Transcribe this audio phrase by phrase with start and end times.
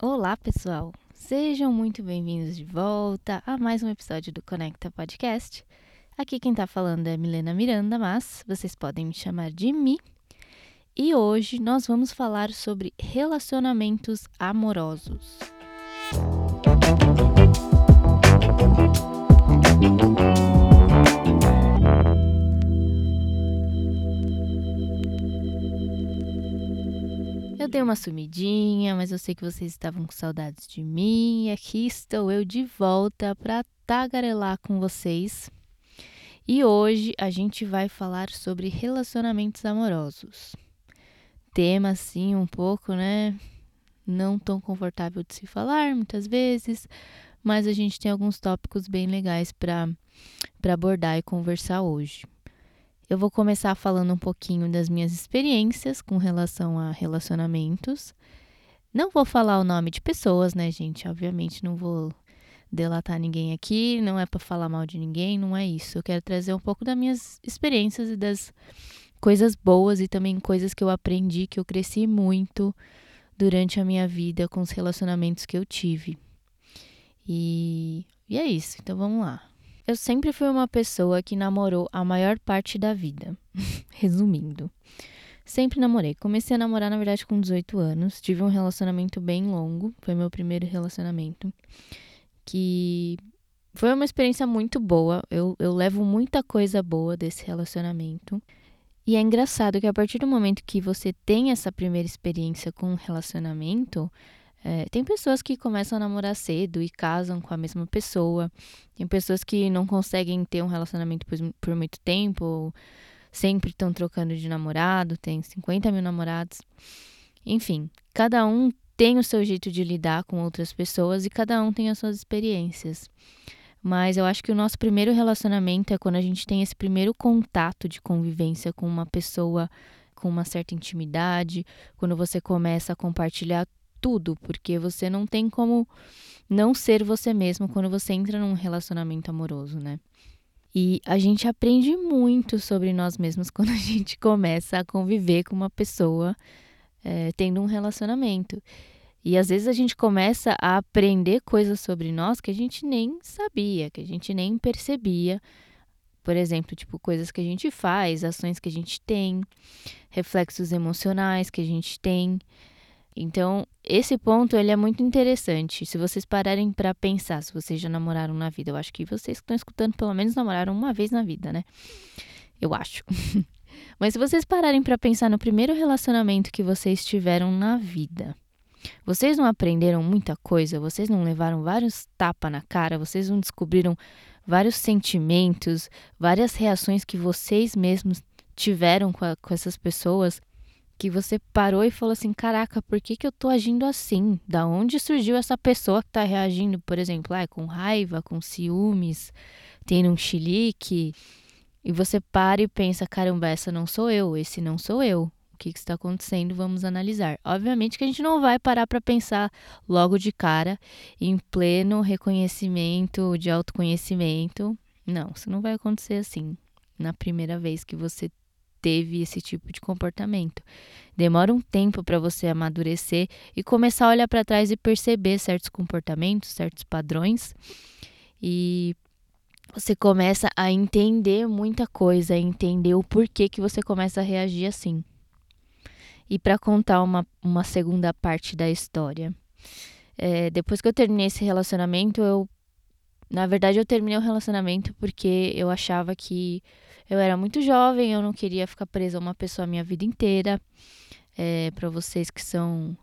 [0.00, 0.92] Olá, pessoal!
[1.12, 5.64] Sejam muito bem-vindos de volta a mais um episódio do Conecta Podcast.
[6.16, 9.98] Aqui quem tá falando é Milena Miranda, mas vocês podem me chamar de Mi.
[10.96, 15.40] E hoje nós vamos falar sobre relacionamentos amorosos.
[27.68, 31.50] Eu dei uma sumidinha, mas eu sei que vocês estavam com saudades de mim e
[31.50, 35.50] aqui estou eu de volta para tagarelar com vocês.
[36.46, 40.56] E hoje a gente vai falar sobre relacionamentos amorosos.
[41.52, 43.38] Tema assim um pouco, né?
[44.06, 46.88] Não tão confortável de se falar muitas vezes,
[47.44, 49.90] mas a gente tem alguns tópicos bem legais para
[50.72, 52.24] abordar e conversar hoje.
[53.08, 58.14] Eu vou começar falando um pouquinho das minhas experiências com relação a relacionamentos.
[58.92, 61.08] Não vou falar o nome de pessoas, né, gente?
[61.08, 62.12] Obviamente não vou
[62.70, 65.96] delatar ninguém aqui, não é para falar mal de ninguém, não é isso.
[65.96, 68.52] Eu quero trazer um pouco das minhas experiências e das
[69.18, 72.76] coisas boas e também coisas que eu aprendi, que eu cresci muito
[73.38, 76.18] durante a minha vida com os relacionamentos que eu tive.
[77.26, 79.47] E, e é isso, então vamos lá.
[79.88, 83.34] Eu sempre fui uma pessoa que namorou a maior parte da vida.
[83.88, 84.70] Resumindo.
[85.46, 86.14] Sempre namorei.
[86.14, 88.20] Comecei a namorar, na verdade, com 18 anos.
[88.20, 89.94] Tive um relacionamento bem longo.
[90.02, 91.50] Foi meu primeiro relacionamento.
[92.44, 93.16] Que
[93.72, 95.22] foi uma experiência muito boa.
[95.30, 98.42] Eu, eu levo muita coisa boa desse relacionamento.
[99.06, 102.92] E é engraçado que a partir do momento que você tem essa primeira experiência com
[102.92, 104.12] um relacionamento,
[104.64, 108.50] é, tem pessoas que começam a namorar cedo e casam com a mesma pessoa.
[108.94, 112.74] Tem pessoas que não conseguem ter um relacionamento por, por muito tempo, ou
[113.30, 116.60] sempre estão trocando de namorado, tem 50 mil namorados.
[117.46, 121.72] Enfim, cada um tem o seu jeito de lidar com outras pessoas e cada um
[121.72, 123.08] tem as suas experiências.
[123.80, 127.14] Mas eu acho que o nosso primeiro relacionamento é quando a gente tem esse primeiro
[127.14, 129.70] contato de convivência com uma pessoa
[130.18, 131.64] com uma certa intimidade,
[131.96, 133.66] quando você começa a compartilhar
[134.00, 135.86] tudo, porque você não tem como
[136.48, 139.98] não ser você mesmo quando você entra num relacionamento amoroso, né?
[140.74, 145.56] E a gente aprende muito sobre nós mesmos quando a gente começa a conviver com
[145.56, 146.36] uma pessoa
[147.04, 148.62] é, tendo um relacionamento.
[149.24, 153.18] E às vezes a gente começa a aprender coisas sobre nós que a gente nem
[153.22, 155.40] sabia, que a gente nem percebia.
[156.22, 159.42] Por exemplo, tipo, coisas que a gente faz, ações que a gente tem,
[160.10, 162.38] reflexos emocionais que a gente tem.
[163.20, 165.84] Então, esse ponto ele é muito interessante.
[165.84, 169.40] Se vocês pararem para pensar, se vocês já namoraram na vida, eu acho que vocês
[169.40, 171.64] que estão escutando pelo menos namoraram uma vez na vida, né?
[172.60, 173.02] Eu acho.
[173.98, 178.36] Mas se vocês pararem para pensar no primeiro relacionamento que vocês tiveram na vida,
[179.04, 183.96] vocês não aprenderam muita coisa, vocês não levaram vários tapas na cara, vocês não descobriram
[184.46, 188.22] vários sentimentos, várias reações que vocês mesmos
[188.54, 190.40] tiveram com, a, com essas pessoas
[190.98, 194.40] que você parou e falou assim: caraca, por que, que eu tô agindo assim?
[194.46, 199.32] Da onde surgiu essa pessoa que tá reagindo, por exemplo, ah, com raiva, com ciúmes,
[199.86, 201.14] tendo um chilique?
[201.84, 205.30] E você para e pensa: caramba, essa não sou eu, esse não sou eu.
[205.54, 206.54] O que, que está acontecendo?
[206.54, 207.38] Vamos analisar.
[207.44, 209.50] Obviamente que a gente não vai parar para pensar
[209.88, 210.78] logo de cara,
[211.20, 214.78] em pleno reconhecimento de autoconhecimento.
[215.06, 216.56] Não, isso não vai acontecer assim.
[216.96, 218.30] Na primeira vez que você
[218.80, 220.62] teve esse tipo de comportamento.
[221.16, 225.68] Demora um tempo para você amadurecer e começar a olhar para trás e perceber certos
[225.68, 227.54] comportamentos, certos padrões.
[228.40, 228.94] E
[229.74, 234.66] você começa a entender muita coisa, a entender o porquê que você começa a reagir
[234.66, 235.04] assim.
[236.30, 239.34] E para contar uma, uma segunda parte da história.
[240.16, 242.48] É, depois que eu terminei esse relacionamento, eu.
[243.30, 246.62] Na verdade, eu terminei o relacionamento porque eu achava que
[247.08, 250.04] eu era muito jovem, eu não queria ficar presa a uma pessoa a minha vida
[250.04, 250.60] inteira.
[251.36, 252.96] É, para vocês que são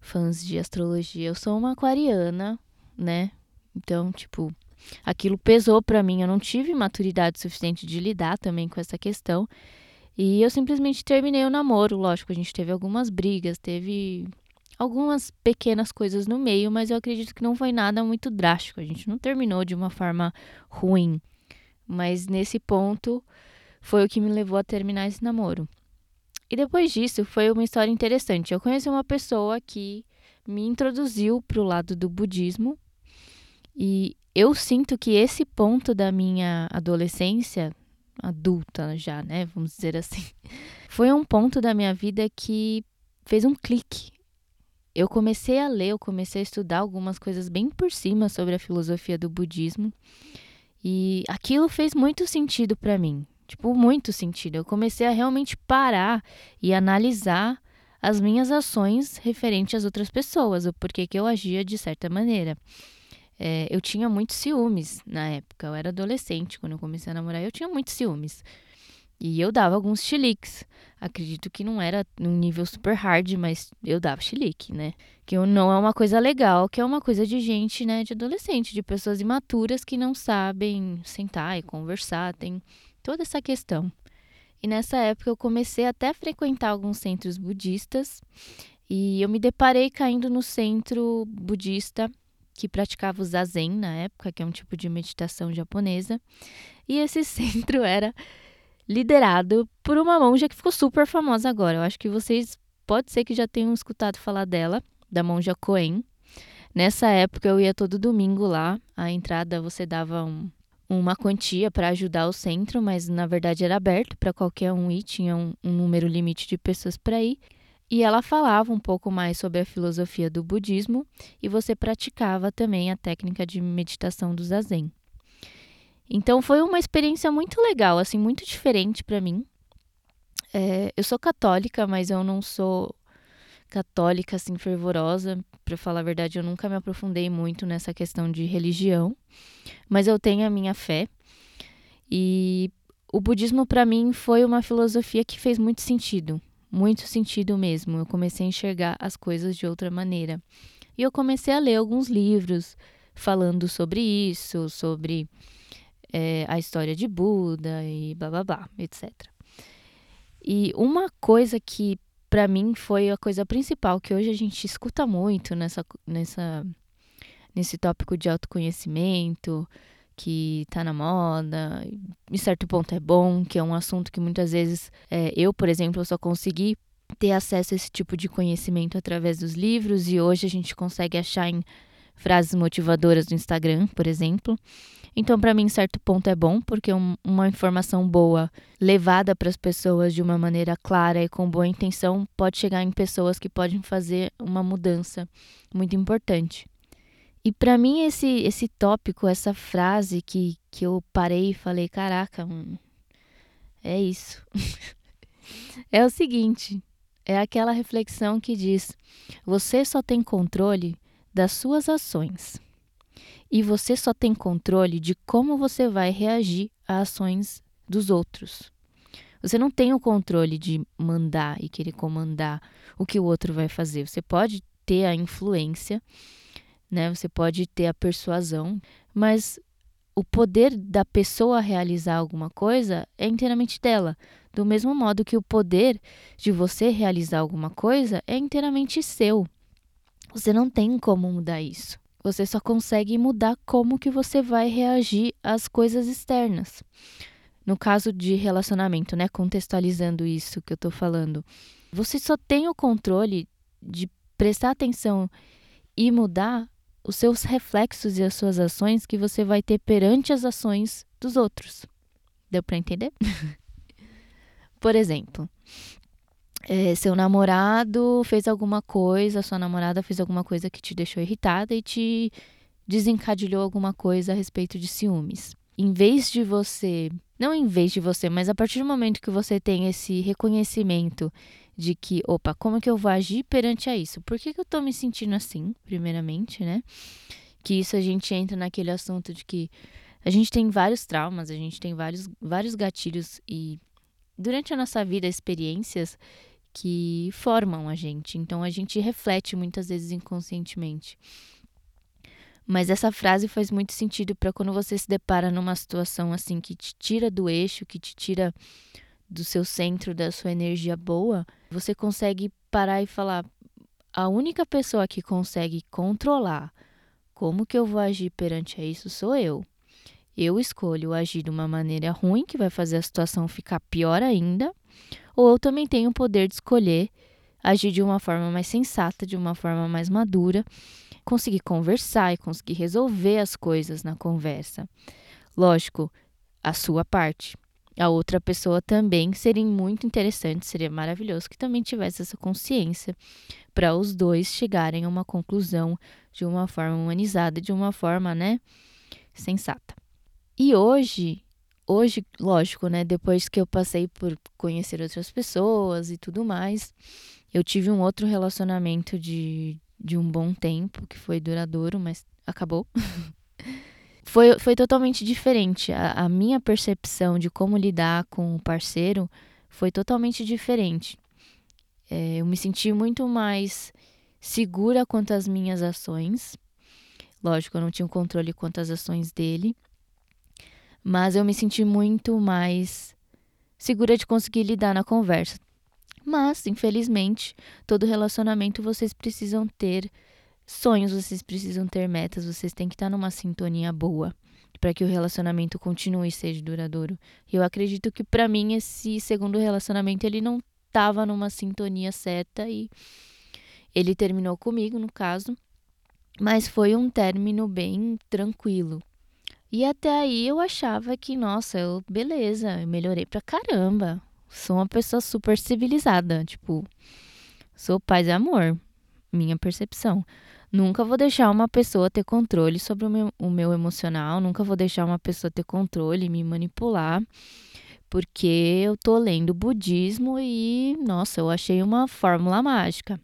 [0.00, 2.58] fãs de astrologia, eu sou uma aquariana,
[2.96, 3.30] né?
[3.74, 4.54] Então, tipo,
[5.04, 6.22] aquilo pesou para mim.
[6.22, 9.48] Eu não tive maturidade suficiente de lidar também com essa questão.
[10.16, 11.96] E eu simplesmente terminei o namoro.
[11.96, 14.26] Lógico, a gente teve algumas brigas, teve
[14.78, 18.80] algumas pequenas coisas no meio, mas eu acredito que não foi nada muito drástico.
[18.80, 20.32] A gente não terminou de uma forma
[20.68, 21.20] ruim.
[21.86, 23.22] Mas nesse ponto
[23.80, 25.68] foi o que me levou a terminar esse namoro.
[26.48, 28.52] E depois disso foi uma história interessante.
[28.52, 30.04] Eu conheci uma pessoa que
[30.46, 32.78] me introduziu para o lado do budismo
[33.76, 37.74] e eu sinto que esse ponto da minha adolescência,
[38.22, 40.24] adulta já, né, vamos dizer assim,
[40.88, 42.84] foi um ponto da minha vida que
[43.24, 44.10] fez um clique.
[44.94, 48.58] eu comecei a ler, eu comecei a estudar algumas coisas bem por cima sobre a
[48.58, 49.92] filosofia do budismo.
[50.84, 53.26] E aquilo fez muito sentido para mim.
[53.46, 54.56] Tipo, muito sentido.
[54.56, 56.24] Eu comecei a realmente parar
[56.60, 57.60] e analisar
[58.00, 62.56] as minhas ações referente às outras pessoas, o porquê que eu agia de certa maneira.
[63.38, 67.42] É, eu tinha muitos ciúmes na época, eu era adolescente quando eu comecei a namorar,
[67.42, 68.44] eu tinha muitos ciúmes.
[69.24, 70.64] E eu dava alguns chiliques.
[71.00, 74.94] Acredito que não era num nível super hard, mas eu dava chilique, né?
[75.24, 78.74] Que não é uma coisa legal, que é uma coisa de gente, né, de adolescente,
[78.74, 82.60] de pessoas imaturas que não sabem sentar e conversar, tem
[83.00, 83.92] toda essa questão.
[84.60, 88.20] E nessa época eu comecei até a frequentar alguns centros budistas
[88.90, 92.10] e eu me deparei caindo no centro budista
[92.54, 96.20] que praticava o zazen na época, que é um tipo de meditação japonesa.
[96.88, 98.12] E esse centro era
[98.88, 101.78] liderado por uma monja que ficou super famosa agora.
[101.78, 106.04] Eu acho que vocês pode ser que já tenham escutado falar dela, da monja Coen.
[106.74, 108.80] Nessa época eu ia todo domingo lá.
[108.96, 110.50] A entrada você dava um,
[110.88, 115.02] uma quantia para ajudar o centro, mas na verdade era aberto para qualquer um ir,
[115.02, 117.38] tinha um, um número limite de pessoas para ir.
[117.90, 121.06] E ela falava um pouco mais sobre a filosofia do budismo
[121.42, 124.90] e você praticava também a técnica de meditação do zazen.
[126.14, 129.46] Então foi uma experiência muito legal, assim, muito diferente para mim.
[130.52, 132.94] É, eu sou católica, mas eu não sou
[133.70, 135.42] católica assim fervorosa.
[135.64, 139.16] Para falar a verdade, eu nunca me aprofundei muito nessa questão de religião,
[139.88, 141.08] mas eu tenho a minha fé.
[142.10, 142.70] E
[143.10, 146.38] o budismo para mim foi uma filosofia que fez muito sentido,
[146.70, 147.96] muito sentido mesmo.
[147.96, 150.38] Eu comecei a enxergar as coisas de outra maneira.
[150.98, 152.76] E eu comecei a ler alguns livros
[153.14, 155.26] falando sobre isso, sobre
[156.12, 159.10] é, a história de Buda e blá blá blá, etc.
[160.44, 161.98] E uma coisa que
[162.28, 166.66] para mim foi a coisa principal que hoje a gente escuta muito nessa, nessa
[167.54, 169.68] nesse tópico de autoconhecimento
[170.16, 171.86] que tá na moda,
[172.30, 175.68] em certo ponto é bom, que é um assunto que muitas vezes é, eu, por
[175.68, 176.76] exemplo, eu só consegui
[177.18, 181.18] ter acesso a esse tipo de conhecimento através dos livros e hoje a gente consegue
[181.18, 181.62] achar em
[182.14, 184.56] frases motivadoras do Instagram, por exemplo.
[185.14, 188.50] Então, para mim, certo ponto é bom, porque um, uma informação boa
[188.80, 192.90] levada para as pessoas de uma maneira clara e com boa intenção pode chegar em
[192.90, 195.28] pessoas que podem fazer uma mudança
[195.74, 196.66] muito importante.
[197.44, 202.48] E para mim, esse, esse tópico, essa frase que, que eu parei e falei: caraca,
[203.84, 204.42] é isso.
[205.92, 206.82] é o seguinte:
[207.26, 208.92] é aquela reflexão que diz:
[209.44, 210.96] você só tem controle
[211.34, 212.58] das suas ações
[213.50, 218.72] e você só tem controle de como você vai reagir a ações dos outros.
[219.42, 222.62] Você não tem o controle de mandar e querer comandar
[222.96, 224.06] o que o outro vai fazer.
[224.06, 226.00] Você pode ter a influência,
[226.90, 227.12] né?
[227.12, 228.80] Você pode ter a persuasão,
[229.12, 229.58] mas
[230.14, 234.16] o poder da pessoa realizar alguma coisa é inteiramente dela.
[234.54, 236.00] Do mesmo modo que o poder
[236.36, 239.46] de você realizar alguma coisa é inteiramente seu.
[240.32, 241.98] Você não tem como mudar isso.
[242.22, 246.82] Você só consegue mudar como que você vai reagir às coisas externas.
[247.66, 251.44] No caso de relacionamento, né, contextualizando isso que eu tô falando,
[251.92, 253.48] você só tem o controle
[253.80, 255.30] de prestar atenção
[255.96, 256.68] e mudar
[257.04, 261.36] os seus reflexos e as suas ações que você vai ter perante as ações dos
[261.36, 261.84] outros.
[262.50, 263.12] Deu para entender?
[264.78, 265.48] Por exemplo,
[266.68, 271.74] é, seu namorado fez alguma coisa, sua namorada fez alguma coisa que te deixou irritada
[271.74, 272.30] e te
[272.86, 275.56] desencadeou alguma coisa a respeito de ciúmes.
[275.76, 279.30] Em vez de você, não em vez de você, mas a partir do momento que
[279.30, 281.32] você tem esse reconhecimento
[281.76, 284.20] de que, opa, como que eu vou agir perante a isso?
[284.20, 286.82] Por que, que eu tô me sentindo assim, primeiramente, né?
[287.64, 289.70] Que isso a gente entra naquele assunto de que
[290.24, 293.80] a gente tem vários traumas, a gente tem vários, vários gatilhos e
[294.38, 296.18] durante a nossa vida, experiências
[296.72, 298.38] que formam a gente.
[298.38, 301.18] Então a gente reflete muitas vezes inconscientemente.
[302.66, 306.74] Mas essa frase faz muito sentido para quando você se depara numa situação assim que
[306.74, 308.54] te tira do eixo, que te tira
[309.28, 313.44] do seu centro, da sua energia boa, você consegue parar e falar:
[314.12, 316.72] a única pessoa que consegue controlar
[317.34, 319.64] como que eu vou agir perante a isso sou eu.
[320.36, 324.72] Eu escolho agir de uma maneira ruim, que vai fazer a situação ficar pior ainda,
[325.36, 327.08] ou eu também tenho o poder de escolher
[327.62, 330.64] agir de uma forma mais sensata, de uma forma mais madura,
[331.24, 334.88] conseguir conversar e conseguir resolver as coisas na conversa.
[335.56, 336.10] Lógico,
[336.62, 337.56] a sua parte,
[337.98, 343.16] a outra pessoa também seria muito interessante, seria maravilhoso que também tivesse essa consciência
[343.74, 345.96] para os dois chegarem a uma conclusão
[346.32, 348.60] de uma forma humanizada, de uma forma, né,
[349.34, 349.94] sensata.
[350.58, 351.42] E hoje,
[351.86, 356.92] hoje, lógico, né, depois que eu passei por conhecer outras pessoas e tudo mais,
[357.52, 362.86] eu tive um outro relacionamento de, de um bom tempo, que foi duradouro, mas acabou.
[364.24, 365.92] foi, foi totalmente diferente.
[365.92, 369.30] A, a minha percepção de como lidar com o parceiro
[369.68, 371.18] foi totalmente diferente.
[372.10, 373.92] É, eu me senti muito mais
[374.40, 376.56] segura quanto às minhas ações.
[377.42, 379.74] Lógico, eu não tinha um controle quanto às ações dele.
[381.02, 383.14] Mas eu me senti muito mais
[383.76, 385.58] segura de conseguir lidar na conversa.
[386.24, 387.54] Mas, infelizmente,
[387.86, 390.10] todo relacionamento vocês precisam ter
[390.64, 394.34] sonhos, vocês precisam ter metas, vocês têm que estar numa sintonia boa
[394.80, 397.18] para que o relacionamento continue e seja duradouro.
[397.52, 402.90] Eu acredito que para mim esse segundo relacionamento ele não estava numa sintonia certa e
[403.94, 405.56] ele terminou comigo, no caso,
[406.40, 409.02] mas foi um término bem tranquilo.
[409.72, 414.20] E até aí eu achava que, nossa, eu beleza, eu melhorei pra caramba.
[414.46, 416.84] Sou uma pessoa super civilizada, tipo,
[417.74, 418.78] sou paz e amor,
[419.32, 420.26] minha percepção.
[420.70, 424.76] Nunca vou deixar uma pessoa ter controle sobre o meu, o meu emocional, nunca vou
[424.76, 427.22] deixar uma pessoa ter controle e me manipular,
[428.10, 433.18] porque eu tô lendo budismo e, nossa, eu achei uma fórmula mágica.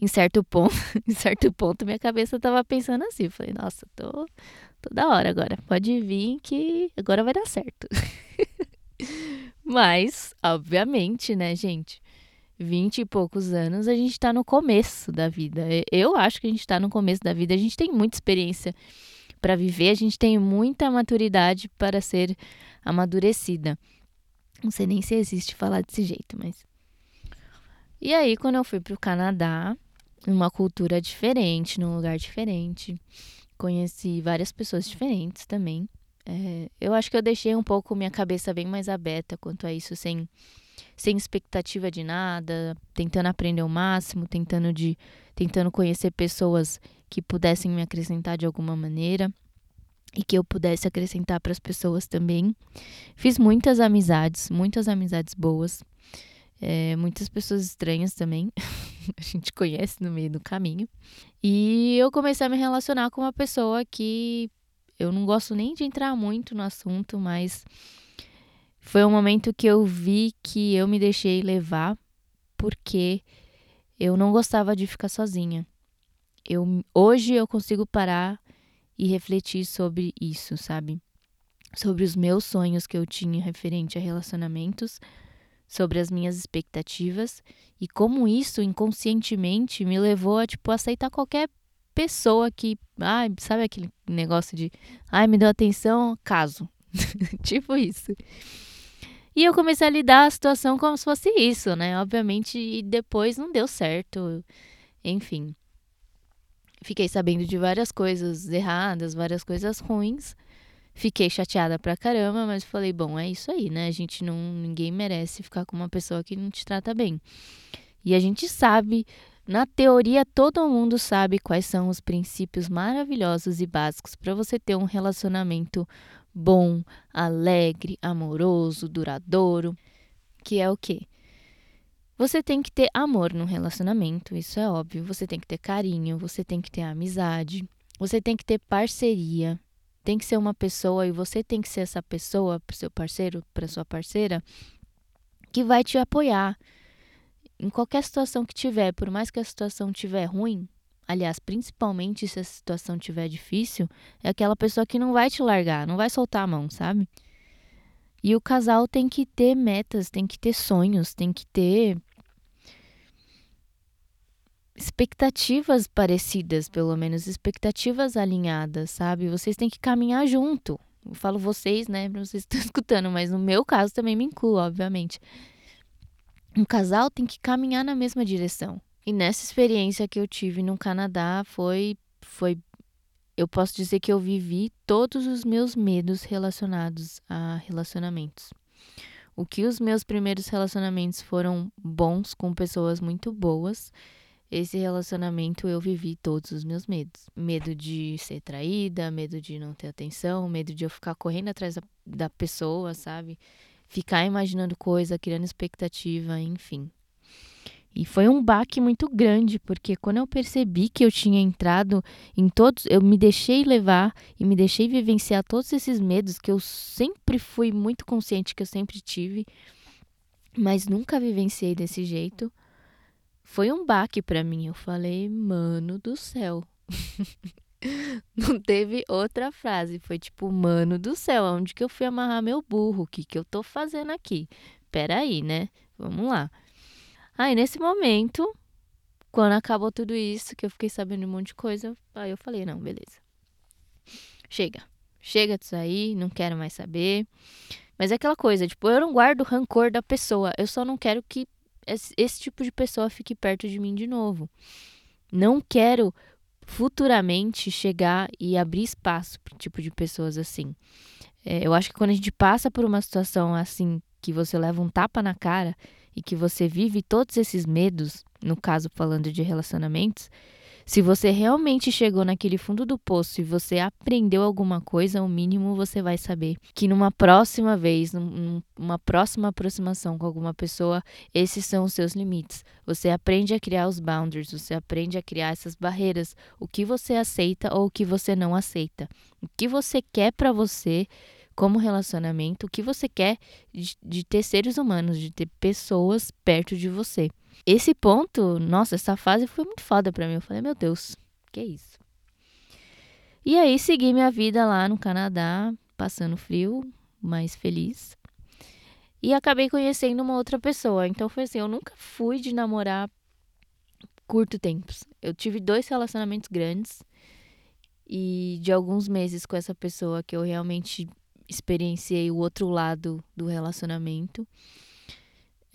[0.00, 0.74] Em certo ponto,
[1.06, 4.26] em certo ponto minha cabeça tava pensando assim, falei, nossa, tô,
[4.88, 7.88] tô da hora agora, pode vir que agora vai dar certo.
[9.64, 12.00] Mas, obviamente, né, gente?
[12.58, 15.66] vinte e poucos anos, a gente está no começo da vida.
[15.92, 17.54] Eu acho que a gente está no começo da vida.
[17.54, 18.74] A gente tem muita experiência
[19.40, 22.36] para viver, a gente tem muita maturidade para ser
[22.84, 23.78] amadurecida.
[24.62, 26.64] Não sei nem se existe falar desse jeito, mas.
[28.00, 29.76] E aí, quando eu fui para o Canadá,
[30.26, 32.98] numa cultura diferente, num lugar diferente,
[33.56, 35.88] conheci várias pessoas diferentes também.
[36.24, 39.72] É, eu acho que eu deixei um pouco minha cabeça bem mais aberta quanto a
[39.72, 40.28] isso, sem
[40.96, 44.98] sem expectativa de nada, tentando aprender o máximo, tentando de
[45.34, 49.30] tentando conhecer pessoas que pudessem me acrescentar de alguma maneira
[50.16, 52.56] e que eu pudesse acrescentar para as pessoas também.
[53.14, 55.82] Fiz muitas amizades, muitas amizades boas,
[56.60, 58.52] é, muitas pessoas estranhas também,
[59.16, 60.88] a gente conhece no meio do caminho.
[61.42, 64.50] E eu comecei a me relacionar com uma pessoa que
[64.98, 67.64] eu não gosto nem de entrar muito no assunto, mas
[68.80, 71.98] foi um momento que eu vi que eu me deixei levar
[72.56, 73.22] porque
[73.98, 75.66] eu não gostava de ficar sozinha.
[76.48, 78.40] Eu, hoje eu consigo parar
[78.96, 81.00] e refletir sobre isso, sabe?
[81.74, 85.00] Sobre os meus sonhos que eu tinha referente a relacionamentos,
[85.66, 87.42] sobre as minhas expectativas
[87.80, 91.48] e como isso inconscientemente me levou a tipo aceitar qualquer
[91.94, 94.70] pessoa que, ai, sabe aquele negócio de,
[95.10, 96.68] ai, me deu atenção, caso.
[97.42, 98.14] tipo isso.
[99.34, 102.00] E eu comecei a lidar a situação como se fosse isso, né?
[102.00, 104.42] Obviamente, e depois não deu certo.
[105.04, 105.54] Enfim.
[106.82, 110.34] Fiquei sabendo de várias coisas erradas, várias coisas ruins.
[110.98, 113.86] Fiquei chateada pra caramba, mas falei, bom, é isso aí, né?
[113.86, 114.34] A gente não.
[114.34, 117.20] Ninguém merece ficar com uma pessoa que não te trata bem.
[118.02, 119.06] E a gente sabe,
[119.46, 124.74] na teoria, todo mundo sabe quais são os princípios maravilhosos e básicos para você ter
[124.74, 125.86] um relacionamento
[126.34, 129.76] bom, alegre, amoroso, duradouro,
[130.42, 131.02] que é o quê?
[132.16, 135.04] Você tem que ter amor no relacionamento, isso é óbvio.
[135.04, 139.60] Você tem que ter carinho, você tem que ter amizade, você tem que ter parceria.
[140.06, 143.44] Tem que ser uma pessoa e você tem que ser essa pessoa para seu parceiro,
[143.52, 144.40] para sua parceira,
[145.50, 146.56] que vai te apoiar
[147.58, 150.68] em qualquer situação que tiver, por mais que a situação estiver ruim,
[151.08, 153.88] aliás, principalmente se a situação estiver difícil,
[154.22, 157.08] é aquela pessoa que não vai te largar, não vai soltar a mão, sabe?
[158.22, 162.00] E o casal tem que ter metas, tem que ter sonhos, tem que ter
[164.76, 169.28] expectativas parecidas, pelo menos expectativas alinhadas, sabe?
[169.28, 170.78] Vocês têm que caminhar junto.
[171.04, 174.56] Eu falo vocês, né, pra vocês estão escutando, mas no meu caso também me incluo,
[174.56, 175.20] obviamente.
[176.56, 178.80] Um casal tem que caminhar na mesma direção.
[179.06, 182.58] E nessa experiência que eu tive no Canadá foi foi
[183.36, 188.50] eu posso dizer que eu vivi todos os meus medos relacionados a relacionamentos.
[189.36, 193.92] O que os meus primeiros relacionamentos foram bons com pessoas muito boas,
[194.50, 197.28] esse relacionamento eu vivi todos os meus medos.
[197.34, 201.74] Medo de ser traída, medo de não ter atenção, medo de eu ficar correndo atrás
[201.74, 203.38] da, da pessoa, sabe?
[203.88, 206.90] Ficar imaginando coisa, criando expectativa, enfim.
[207.94, 212.04] E foi um baque muito grande, porque quando eu percebi que eu tinha entrado
[212.36, 216.60] em todos, eu me deixei levar e me deixei vivenciar todos esses medos que eu
[216.60, 219.46] sempre fui muito consciente que eu sempre tive,
[220.54, 222.52] mas nunca vivenciei desse jeito.
[223.46, 224.66] Foi um baque para mim.
[224.66, 226.66] Eu falei, mano do céu.
[228.36, 230.00] Não teve outra frase.
[230.00, 233.04] Foi tipo, mano do céu, onde que eu fui amarrar meu burro?
[233.04, 234.48] O que, que eu tô fazendo aqui?
[234.90, 235.68] Peraí, né?
[235.96, 236.50] Vamos lá.
[237.38, 238.52] Aí, nesse momento,
[239.30, 242.66] quando acabou tudo isso, que eu fiquei sabendo um monte de coisa, aí eu falei,
[242.66, 243.20] não, beleza.
[244.50, 244.82] Chega.
[245.20, 247.26] Chega disso aí, não quero mais saber.
[247.96, 250.52] Mas é aquela coisa, tipo, eu não guardo rancor da pessoa.
[250.58, 251.46] Eu só não quero que
[251.86, 254.48] esse, tipo de pessoa fique perto de mim de novo.
[255.32, 256.14] Não quero
[256.62, 260.74] futuramente chegar e abrir espaço para tipo de pessoas assim.
[261.44, 264.82] É, eu acho que quando a gente passa por uma situação assim, que você leva
[264.82, 265.76] um tapa na cara,
[266.16, 270.30] e que você vive todos esses medos, no caso falando de relacionamentos,
[270.88, 275.74] se você realmente chegou naquele fundo do poço e você aprendeu alguma coisa, o mínimo
[275.74, 281.02] você vai saber que numa próxima vez, numa próxima aproximação com alguma pessoa,
[281.34, 282.64] esses são os seus limites.
[282.86, 287.14] Você aprende a criar os boundaries, você aprende a criar essas barreiras, o que você
[287.14, 289.08] aceita ou o que você não aceita.
[289.42, 291.08] O que você quer para você
[291.56, 293.38] como relacionamento, o que você quer
[293.74, 297.28] de, de ter seres humanos, de ter pessoas perto de você.
[297.64, 300.34] Esse ponto, nossa, essa fase foi muito foda pra mim.
[300.34, 301.16] Eu falei, meu Deus,
[301.50, 301.98] que isso?
[303.44, 306.82] E aí segui minha vida lá no Canadá, passando frio,
[307.20, 308.16] mas feliz.
[309.22, 311.06] E acabei conhecendo uma outra pessoa.
[311.08, 313.10] Então foi assim, eu nunca fui de namorar
[314.26, 315.04] curto tempos.
[315.22, 317.02] Eu tive dois relacionamentos grandes
[318.08, 321.08] e de alguns meses com essa pessoa que eu realmente
[321.48, 324.46] experienciei o outro lado do relacionamento.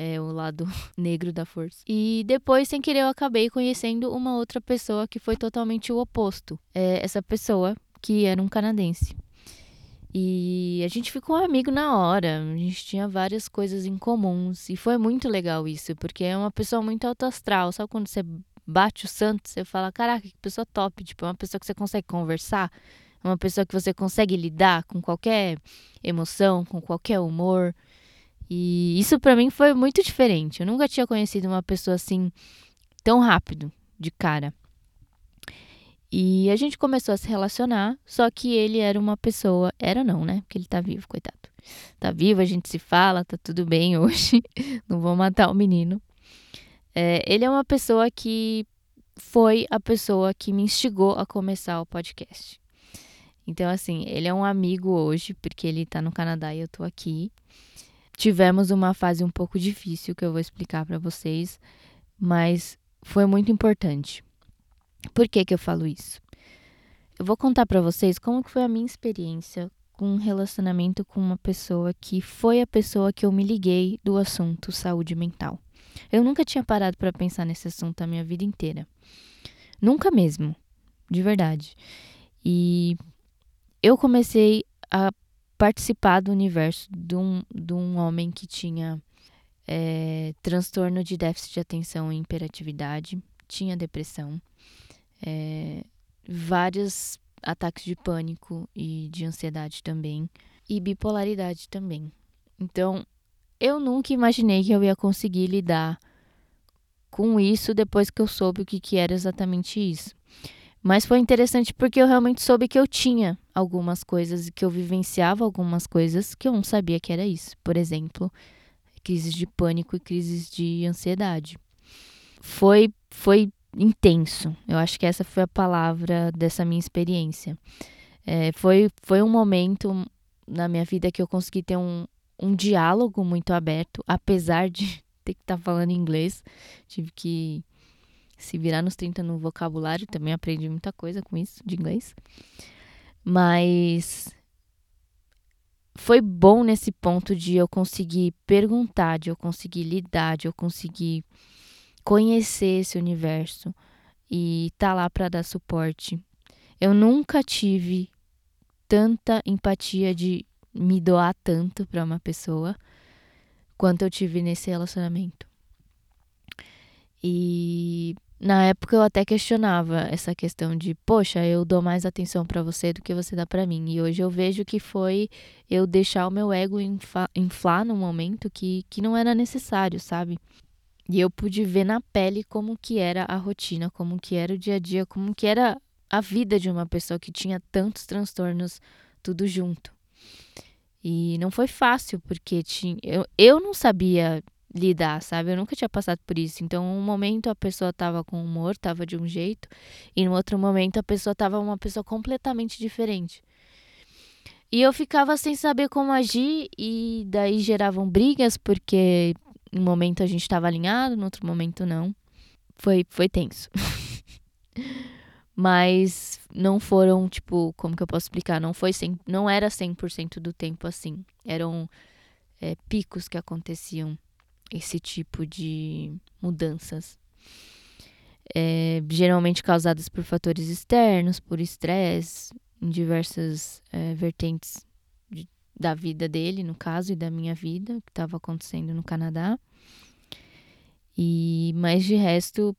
[0.01, 0.65] É, o lado
[0.97, 1.83] negro da força.
[1.87, 6.59] E depois, sem querer, eu acabei conhecendo uma outra pessoa que foi totalmente o oposto.
[6.73, 9.15] É, essa pessoa que era um canadense.
[10.13, 14.69] E a gente ficou amigo na hora, a gente tinha várias coisas em comuns.
[14.69, 17.71] E foi muito legal isso, porque é uma pessoa muito autoastral.
[17.71, 18.23] Sabe quando você
[18.65, 21.03] bate o santo, você fala: caraca, que pessoa top.
[21.03, 22.71] Tipo, é uma pessoa que você consegue conversar
[23.23, 25.57] é uma pessoa que você consegue lidar com qualquer
[26.03, 27.73] emoção, com qualquer humor.
[28.53, 30.59] E isso para mim foi muito diferente.
[30.59, 32.29] Eu nunca tinha conhecido uma pessoa assim
[33.01, 34.53] tão rápido, de cara.
[36.11, 40.25] E a gente começou a se relacionar, só que ele era uma pessoa, era não,
[40.25, 40.41] né?
[40.41, 41.37] Porque ele tá vivo, coitado.
[41.97, 44.43] Tá vivo, a gente se fala, tá tudo bem hoje.
[44.85, 46.01] não vou matar o menino.
[46.93, 48.67] É, ele é uma pessoa que
[49.15, 52.59] foi a pessoa que me instigou a começar o podcast.
[53.47, 56.83] Então, assim, ele é um amigo hoje, porque ele tá no Canadá e eu tô
[56.83, 57.31] aqui.
[58.21, 61.59] Tivemos uma fase um pouco difícil que eu vou explicar para vocês,
[62.19, 64.23] mas foi muito importante.
[65.11, 66.21] Por que que eu falo isso?
[67.17, 71.19] Eu vou contar para vocês como que foi a minha experiência com um relacionamento com
[71.19, 75.57] uma pessoa que foi a pessoa que eu me liguei do assunto saúde mental.
[76.11, 78.87] Eu nunca tinha parado para pensar nesse assunto a minha vida inteira.
[79.81, 80.55] Nunca mesmo,
[81.09, 81.75] de verdade.
[82.45, 82.95] E
[83.81, 85.11] eu comecei a
[85.61, 88.99] participar do universo de um, de um homem que tinha
[89.67, 94.41] é, transtorno de déficit de atenção e hiperatividade, tinha depressão,
[95.23, 95.83] é,
[96.27, 100.27] vários ataques de pânico e de ansiedade também,
[100.67, 102.11] e bipolaridade também.
[102.59, 103.05] Então,
[103.59, 105.99] eu nunca imaginei que eu ia conseguir lidar
[107.11, 110.15] com isso depois que eu soube o que, que era exatamente isso.
[110.83, 115.43] Mas foi interessante porque eu realmente soube que eu tinha algumas coisas que eu vivenciava
[115.43, 117.55] algumas coisas que eu não sabia que era isso.
[117.63, 118.31] Por exemplo,
[119.03, 121.57] crises de pânico e crises de ansiedade.
[122.41, 124.55] Foi foi intenso.
[124.67, 127.57] Eu acho que essa foi a palavra dessa minha experiência.
[128.25, 130.05] É, foi, foi um momento
[130.47, 132.05] na minha vida que eu consegui ter um,
[132.39, 136.43] um diálogo muito aberto, apesar de ter que estar tá falando inglês.
[136.87, 137.63] Tive que
[138.41, 142.15] se virar nos 30 no vocabulário, também aprendi muita coisa com isso de inglês.
[143.23, 144.29] Mas
[145.95, 151.23] foi bom nesse ponto de eu conseguir perguntar, de eu conseguir lidar, de eu conseguir
[152.03, 153.73] conhecer esse universo
[154.29, 156.19] e tá lá para dar suporte.
[156.79, 158.09] Eu nunca tive
[158.87, 162.75] tanta empatia de me doar tanto para uma pessoa
[163.77, 165.45] quanto eu tive nesse relacionamento.
[167.23, 172.63] E na época eu até questionava essa questão de, poxa, eu dou mais atenção para
[172.63, 173.91] você do que você dá para mim.
[173.91, 175.29] E hoje eu vejo que foi
[175.69, 176.79] eu deixar o meu ego
[177.35, 180.39] inflar no momento que, que não era necessário, sabe?
[181.07, 184.57] E eu pude ver na pele como que era a rotina, como que era o
[184.57, 188.81] dia a dia, como que era a vida de uma pessoa que tinha tantos transtornos
[189.21, 189.93] tudo junto.
[191.03, 195.51] E não foi fácil, porque tinha, eu, eu não sabia lidar, sabe?
[195.51, 196.63] Eu nunca tinha passado por isso.
[196.63, 199.67] Então, um momento a pessoa tava com humor, tava de um jeito,
[200.15, 203.43] e no outro momento a pessoa tava uma pessoa completamente diferente.
[204.71, 209.35] E eu ficava sem saber como agir e daí geravam brigas porque
[209.73, 212.15] um momento a gente estava alinhado, no outro momento não.
[212.77, 213.69] Foi foi tenso.
[215.53, 218.61] Mas não foram, tipo, como que eu posso explicar?
[218.61, 221.23] Não foi 100, não era 100% do tempo assim.
[221.45, 221.89] Eram
[222.61, 224.17] é, picos que aconteciam
[224.71, 227.19] esse tipo de mudanças.
[228.55, 234.85] É, geralmente causadas por fatores externos, por estresse, em diversas é, vertentes
[235.29, 235.47] de,
[235.79, 239.59] da vida dele, no caso, e da minha vida, que estava acontecendo no Canadá.
[241.17, 242.75] E, mas de resto,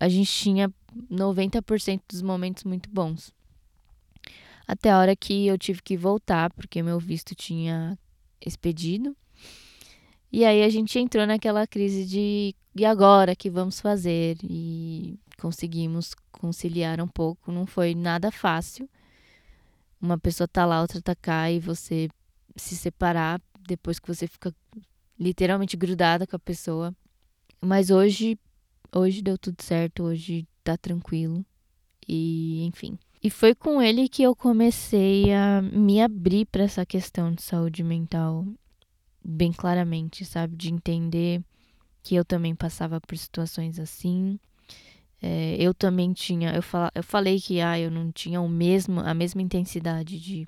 [0.00, 0.72] a gente tinha
[1.10, 3.32] 90% dos momentos muito bons.
[4.66, 7.98] Até a hora que eu tive que voltar, porque meu visto tinha
[8.44, 9.16] expedido.
[10.30, 14.36] E aí a gente entrou naquela crise de e agora que vamos fazer?
[14.42, 18.88] E conseguimos conciliar um pouco, não foi nada fácil.
[20.00, 22.08] Uma pessoa tá lá, outra tá cá e você
[22.54, 24.54] se separar depois que você fica
[25.18, 26.94] literalmente grudada com a pessoa.
[27.60, 28.38] Mas hoje
[28.94, 31.44] hoje deu tudo certo, hoje tá tranquilo.
[32.06, 32.98] E, enfim.
[33.22, 37.82] E foi com ele que eu comecei a me abrir para essa questão de saúde
[37.82, 38.46] mental
[39.24, 40.56] bem claramente, sabe?
[40.56, 41.42] De entender
[42.02, 44.38] que eu também passava por situações assim.
[45.20, 49.00] É, eu também tinha, eu, fala, eu falei que ah, eu não tinha o mesmo,
[49.00, 50.46] a mesma intensidade de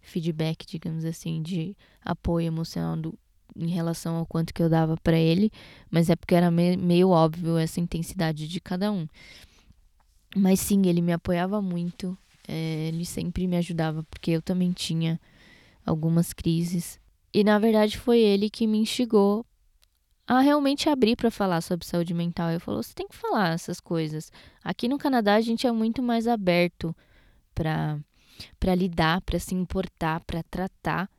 [0.00, 3.18] feedback, digamos assim, de apoio emocional do,
[3.56, 5.50] em relação ao quanto que eu dava para ele,
[5.90, 9.06] mas é porque era me, meio óbvio essa intensidade de cada um.
[10.36, 15.20] Mas sim, ele me apoiava muito, é, ele sempre me ajudava, porque eu também tinha
[15.86, 17.00] algumas crises.
[17.34, 19.44] E na verdade foi ele que me instigou
[20.24, 22.48] a realmente abrir para falar sobre saúde mental.
[22.50, 24.30] Eu falou: "Você tem que falar essas coisas.
[24.62, 26.94] Aqui no Canadá a gente é muito mais aberto
[27.52, 27.98] para
[28.58, 31.10] para lidar, para se importar, para tratar".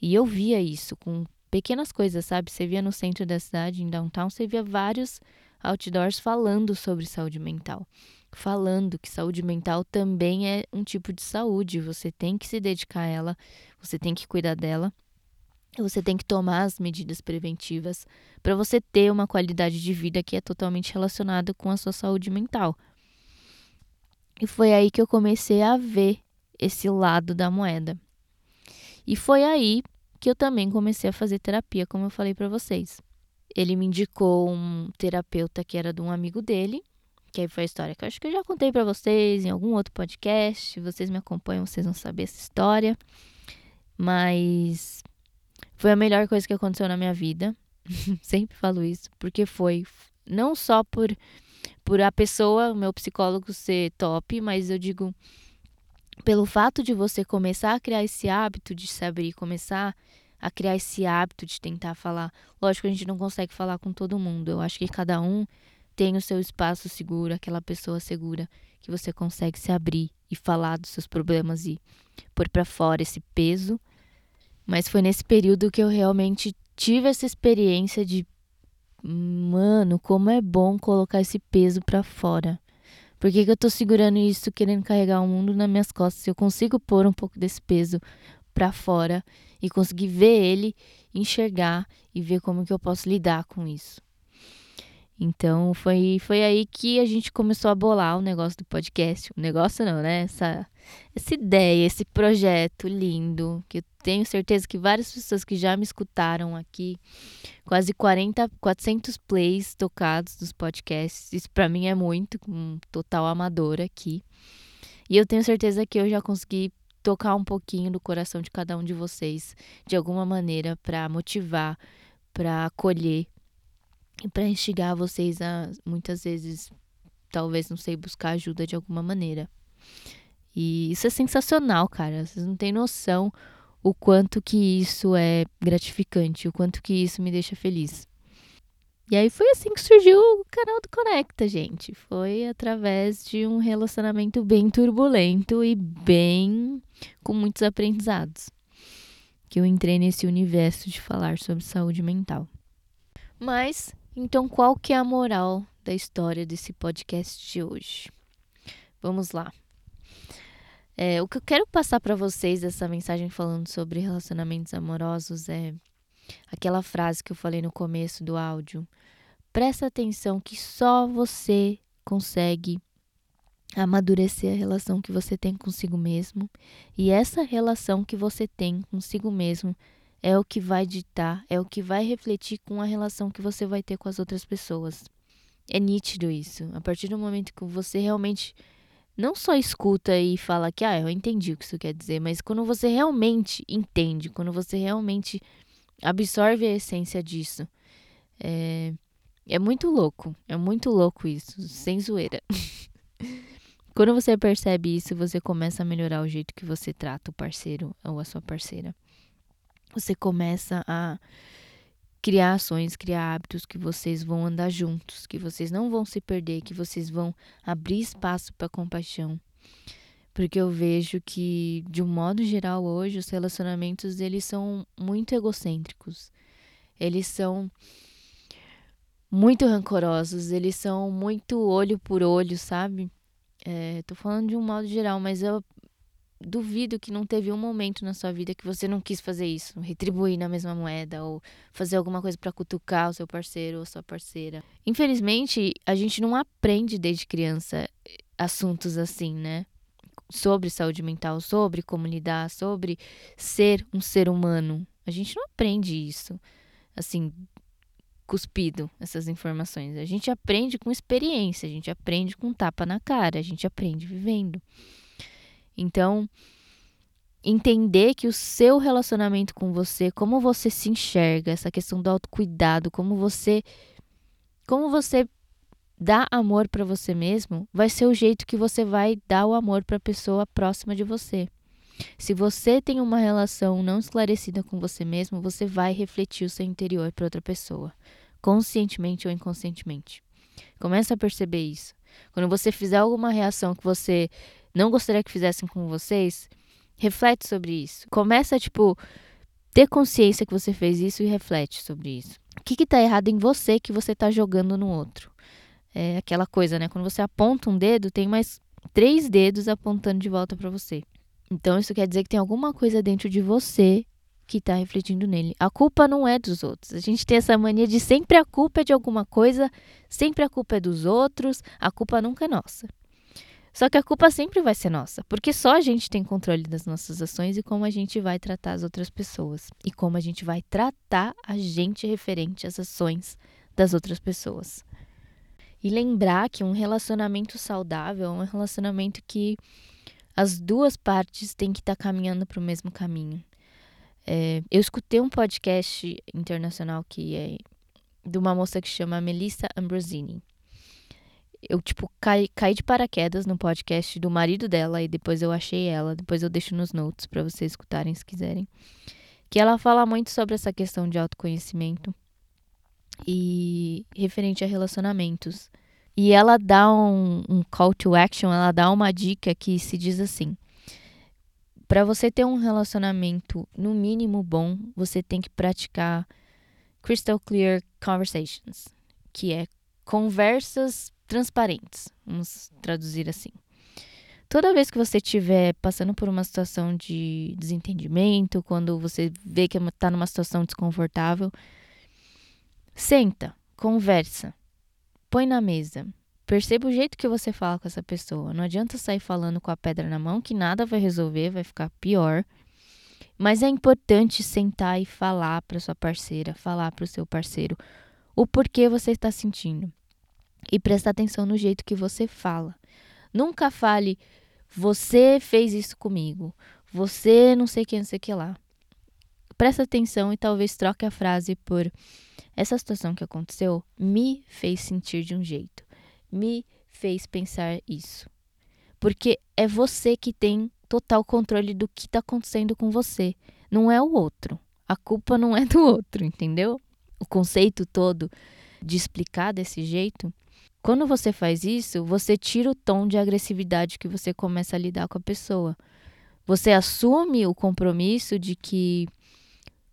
[0.00, 2.50] E eu via isso com pequenas coisas, sabe?
[2.50, 5.20] Você via no centro da cidade, em downtown, você via vários
[5.62, 7.86] outdoors falando sobre saúde mental.
[8.32, 13.02] Falando que saúde mental também é um tipo de saúde, você tem que se dedicar
[13.02, 13.36] a ela,
[13.80, 14.92] você tem que cuidar dela
[15.78, 18.06] você tem que tomar as medidas preventivas
[18.42, 22.30] para você ter uma qualidade de vida que é totalmente relacionada com a sua saúde
[22.30, 22.76] mental.
[24.40, 26.18] E foi aí que eu comecei a ver
[26.58, 27.96] esse lado da moeda.
[29.06, 29.82] E foi aí
[30.20, 33.00] que eu também comecei a fazer terapia, como eu falei para vocês.
[33.54, 36.82] Ele me indicou um terapeuta que era de um amigo dele,
[37.32, 39.50] que aí foi a história que eu acho que eu já contei para vocês em
[39.50, 40.78] algum outro podcast.
[40.80, 42.96] Vocês me acompanham, vocês vão saber essa história.
[43.96, 45.02] Mas
[45.82, 47.56] foi a melhor coisa que aconteceu na minha vida.
[48.22, 49.84] Sempre falo isso, porque foi
[50.24, 51.10] não só por
[51.84, 55.12] por a pessoa, o meu psicólogo ser top, mas eu digo
[56.24, 59.92] pelo fato de você começar a criar esse hábito de se abrir, começar
[60.40, 62.32] a criar esse hábito de tentar falar.
[62.60, 64.52] Lógico, a gente não consegue falar com todo mundo.
[64.52, 65.44] Eu acho que cada um
[65.96, 68.48] tem o seu espaço seguro, aquela pessoa segura
[68.80, 71.80] que você consegue se abrir e falar dos seus problemas e
[72.36, 73.80] pôr para fora esse peso
[74.66, 78.26] mas foi nesse período que eu realmente tive essa experiência de,
[79.02, 82.58] mano, como é bom colocar esse peso para fora.
[83.18, 86.26] Por que, que eu tô segurando isso, querendo carregar o mundo nas minhas costas?
[86.26, 88.00] Eu consigo pôr um pouco desse peso
[88.52, 89.24] para fora
[89.60, 90.74] e conseguir ver ele,
[91.14, 94.00] enxergar e ver como que eu posso lidar com isso.
[95.22, 99.30] Então foi, foi aí que a gente começou a bolar o negócio do podcast.
[99.36, 100.22] O negócio não, né?
[100.22, 100.66] Essa,
[101.14, 105.84] essa ideia, esse projeto lindo, que eu tenho certeza que várias pessoas que já me
[105.84, 106.98] escutaram aqui,
[107.64, 111.32] quase 40, 400 plays tocados dos podcasts.
[111.32, 114.24] Isso para mim é muito, um total amador aqui.
[115.08, 118.76] E eu tenho certeza que eu já consegui tocar um pouquinho do coração de cada
[118.76, 119.54] um de vocês,
[119.86, 121.78] de alguma maneira, para motivar,
[122.34, 123.26] para acolher
[124.22, 126.70] e para instigar vocês a muitas vezes,
[127.30, 129.48] talvez, não sei, buscar ajuda de alguma maneira.
[130.54, 132.24] E isso é sensacional, cara.
[132.24, 133.32] Vocês não têm noção
[133.82, 138.06] o quanto que isso é gratificante, o quanto que isso me deixa feliz.
[139.10, 141.94] E aí foi assim que surgiu o canal do Conecta, gente.
[141.94, 146.82] Foi através de um relacionamento bem turbulento e bem
[147.22, 148.48] com muitos aprendizados
[149.52, 152.48] que eu entrei nesse universo de falar sobre saúde mental.
[153.38, 158.10] Mas então qual que é a moral da história desse podcast de hoje?
[159.00, 159.52] Vamos lá.
[160.96, 165.74] É, o que eu quero passar para vocês dessa mensagem falando sobre relacionamentos amorosos é
[166.50, 168.86] aquela frase que eu falei no começo do áudio.
[169.52, 172.78] Presta atenção que só você consegue
[173.74, 176.48] amadurecer a relação que você tem consigo mesmo,
[176.96, 179.74] e essa relação que você tem consigo mesmo
[180.22, 183.66] é o que vai ditar, é o que vai refletir com a relação que você
[183.66, 185.04] vai ter com as outras pessoas.
[185.68, 186.68] É nítido isso.
[186.74, 188.54] A partir do momento que você realmente
[189.16, 192.40] não só escuta e fala que, ah, eu entendi o que isso quer dizer, mas
[192.40, 195.40] quando você realmente entende, quando você realmente
[196.00, 197.66] absorve a essência disso,
[198.38, 198.94] é,
[199.46, 200.34] é muito louco.
[200.48, 202.40] É muito louco isso, sem zoeira.
[203.94, 207.94] quando você percebe isso, você começa a melhorar o jeito que você trata o parceiro
[208.04, 208.94] ou a sua parceira.
[209.92, 211.18] Você começa a
[212.22, 216.62] criar ações, criar hábitos que vocês vão andar juntos, que vocês não vão se perder,
[216.62, 219.38] que vocês vão abrir espaço para compaixão.
[220.32, 226.32] Porque eu vejo que, de um modo geral, hoje os relacionamentos eles são muito egocêntricos.
[226.98, 227.70] Eles são
[229.30, 233.10] muito rancorosos, eles são muito olho por olho, sabe?
[233.64, 235.62] É, tô falando de um modo geral, mas eu
[236.42, 239.78] duvido que não teve um momento na sua vida que você não quis fazer isso,
[239.80, 244.02] retribuir na mesma moeda ou fazer alguma coisa para cutucar o seu parceiro ou sua
[244.02, 244.62] parceira.
[244.84, 247.88] Infelizmente, a gente não aprende desde criança
[248.36, 249.66] assuntos assim, né?
[250.30, 252.98] Sobre saúde mental, sobre como lidar, sobre
[253.36, 254.86] ser um ser humano.
[255.06, 256.38] A gente não aprende isso,
[256.96, 257.32] assim,
[258.26, 259.96] cuspido, essas informações.
[259.98, 264.06] A gente aprende com experiência, a gente aprende com tapa na cara, a gente aprende
[264.06, 264.60] vivendo.
[265.76, 266.28] Então,
[267.42, 272.90] entender que o seu relacionamento com você, como você se enxerga, essa questão do autocuidado,
[272.90, 273.62] como você
[274.66, 275.28] como você
[275.98, 279.84] dá amor para você mesmo, vai ser o jeito que você vai dar o amor
[279.84, 281.48] para a pessoa próxima de você.
[282.18, 286.64] Se você tem uma relação não esclarecida com você mesmo, você vai refletir o seu
[286.64, 287.92] interior para outra pessoa,
[288.40, 290.22] conscientemente ou inconscientemente.
[290.80, 291.94] Começa a perceber isso.
[292.32, 294.28] Quando você fizer alguma reação que você
[294.74, 296.48] não gostaria que fizessem com vocês,
[296.96, 298.06] reflete sobre isso.
[298.10, 298.96] Começa, tipo,
[299.72, 302.38] ter consciência que você fez isso e reflete sobre isso.
[302.58, 305.30] O que está errado em você que você está jogando no outro?
[305.94, 306.88] É aquela coisa, né?
[306.88, 308.60] Quando você aponta um dedo, tem mais
[308.92, 311.02] três dedos apontando de volta para você.
[311.50, 314.06] Então, isso quer dizer que tem alguma coisa dentro de você
[314.46, 315.54] que está refletindo nele.
[315.58, 316.92] A culpa não é dos outros.
[316.94, 319.70] A gente tem essa mania de sempre a culpa é de alguma coisa,
[320.08, 322.88] sempre a culpa é dos outros, a culpa nunca é nossa.
[323.72, 326.84] Só que a culpa sempre vai ser nossa, porque só a gente tem controle das
[326.84, 330.44] nossas ações e como a gente vai tratar as outras pessoas e como a gente
[330.44, 333.38] vai tratar a gente referente às ações
[333.74, 334.84] das outras pessoas.
[335.82, 339.56] E lembrar que um relacionamento saudável é um relacionamento que
[340.36, 343.42] as duas partes têm que estar tá caminhando para o mesmo caminho.
[344.26, 347.56] É, eu escutei um podcast internacional que é
[348.24, 350.42] de uma moça que chama Melissa Ambrosini
[351.68, 355.86] eu, tipo, caí, caí de paraquedas no podcast do marido dela e depois eu achei
[355.86, 356.16] ela.
[356.16, 358.66] Depois eu deixo nos notes para vocês escutarem se quiserem.
[359.48, 362.14] Que ela fala muito sobre essa questão de autoconhecimento
[363.26, 365.70] e referente a relacionamentos.
[366.16, 370.20] E ela dá um, um call to action, ela dá uma dica que se diz
[370.20, 370.56] assim:
[371.86, 376.26] para você ter um relacionamento no mínimo bom, você tem que praticar
[377.00, 378.88] crystal clear conversations,
[379.32, 379.66] que é
[380.04, 383.50] conversas transparentes, vamos traduzir assim.
[384.52, 389.78] Toda vez que você estiver passando por uma situação de desentendimento, quando você vê que
[389.78, 391.50] está numa situação desconfortável,
[392.94, 394.52] senta, conversa,
[395.30, 396.06] põe na mesa.
[396.44, 398.52] Perceba o jeito que você fala com essa pessoa.
[398.52, 401.88] Não adianta sair falando com a pedra na mão, que nada vai resolver, vai ficar
[401.98, 402.44] pior.
[403.38, 407.74] Mas é importante sentar e falar para sua parceira, falar para o seu parceiro
[408.36, 409.90] o porquê você está sentindo
[410.70, 412.74] e prestar atenção no jeito que você fala.
[413.32, 414.18] Nunca fale,
[414.74, 416.54] você fez isso comigo,
[416.92, 418.56] você não sei quem, não sei que lá.
[419.56, 421.90] Presta atenção e talvez troque a frase por
[422.56, 425.84] essa situação que aconteceu me fez sentir de um jeito,
[426.30, 428.28] me fez pensar isso.
[429.00, 433.34] Porque é você que tem total controle do que está acontecendo com você,
[433.70, 434.60] não é o outro.
[434.86, 436.80] A culpa não é do outro, entendeu?
[437.18, 438.30] O conceito todo
[438.82, 440.32] de explicar desse jeito.
[440.82, 445.06] Quando você faz isso, você tira o tom de agressividade que você começa a lidar
[445.06, 445.76] com a pessoa.
[446.44, 449.06] Você assume o compromisso de que